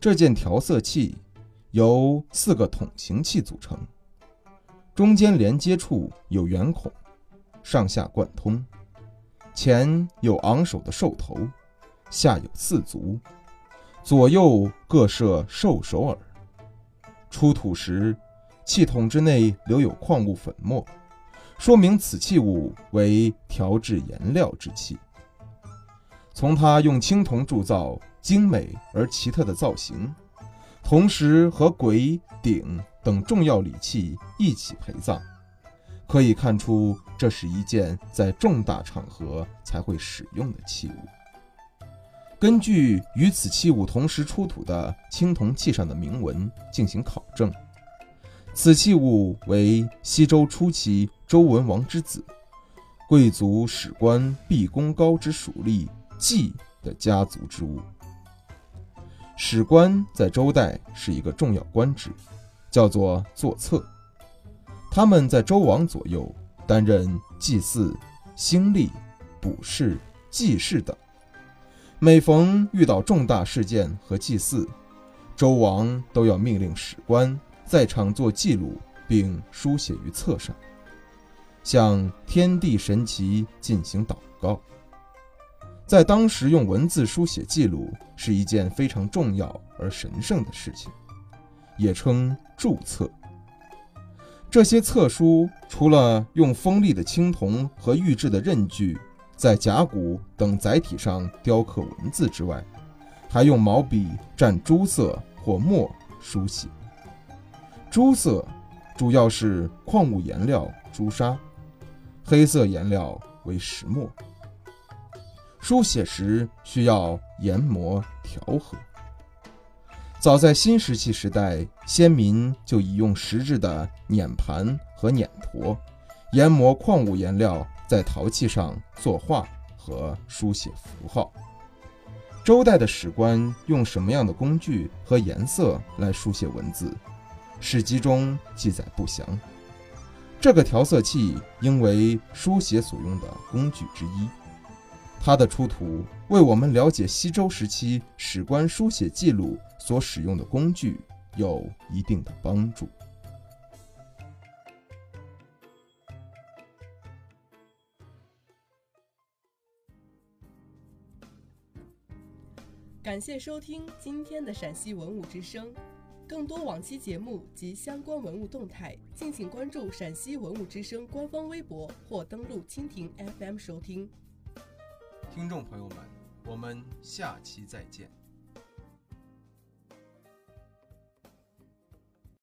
[0.00, 1.14] 这件调色器
[1.72, 3.78] 由四个筒形器组成，
[4.94, 6.90] 中间连接处有圆孔，
[7.62, 8.64] 上下贯通，
[9.52, 11.36] 前有昂首的兽头，
[12.08, 13.20] 下有四足，
[14.02, 16.18] 左右各设兽首耳。
[17.28, 18.16] 出土时，
[18.64, 20.82] 器筒之内留有矿物粉末，
[21.58, 24.98] 说明此器物为调制颜料之器。
[26.32, 28.00] 从它用青铜铸造。
[28.20, 30.14] 精美而奇特的造型，
[30.82, 35.20] 同时和簋、鼎等重要礼器一起陪葬，
[36.06, 40.92] 可以看出这是一件在重大场合才会使用的器物。
[42.38, 47.52] 根据与此器物同时出土的青铜器上的铭文进行考证，
[48.54, 52.24] 此器物为西周初期周文王之子、
[53.08, 55.86] 贵族史官毕公高之属吏
[56.18, 57.78] 季的家族之物。
[59.42, 62.10] 史官在周代是一个重要官职，
[62.70, 63.82] 叫做作策。
[64.90, 66.30] 他们在周王左右
[66.66, 67.96] 担任祭祀、
[68.36, 68.90] 兴历、
[69.40, 69.96] 卜筮、
[70.28, 70.94] 祭祀等。
[71.98, 74.68] 每逢遇到重大事件和祭祀，
[75.34, 80.54] 周王都要命令史官在场做记录，并书写于册上，
[81.64, 84.60] 向天地神奇进行祷告。
[85.90, 90.88] 在当时用文字书写记录是一件非常重要而神圣的事情，
[91.76, 93.10] 也称注册。
[94.48, 98.96] 这些册书除了用锋利的青铜和玉制的刃具
[99.34, 102.64] 在甲骨等载体上雕刻文字之外，
[103.28, 105.90] 还用毛笔蘸朱色或墨
[106.20, 106.68] 书写。
[107.90, 108.46] 朱色
[108.96, 111.36] 主要是矿物颜料朱砂，
[112.24, 114.08] 黑色颜料为石墨。
[115.60, 118.76] 书写时需要研磨调和。
[120.18, 125.76] 早在新石器时代，先民就已用石质的碾盘和碾砣
[126.32, 129.46] 研磨矿物颜料，在陶器上作画
[129.76, 131.32] 和书写符号。
[132.44, 136.94] 周代的史官用什么样的工具和颜色来书写文字，
[137.60, 139.26] 史籍中记载不详。
[140.40, 144.28] 这个调色器应为书写所用的工具之一。
[145.22, 150.98] 它的出土为我们了解西周时期史官书写记录所使用的工具
[151.36, 151.62] 有
[151.92, 152.88] 一定的帮助。
[163.02, 165.70] 感谢收听今天的陕西文物之声，
[166.26, 174.08] 更多往期节目及相关文物动态，敬请关注陕西文物之声官方微博或登录蜻蜓 FM 收听。
[175.32, 175.98] 听众朋友们，
[176.44, 178.10] 我们下期再见。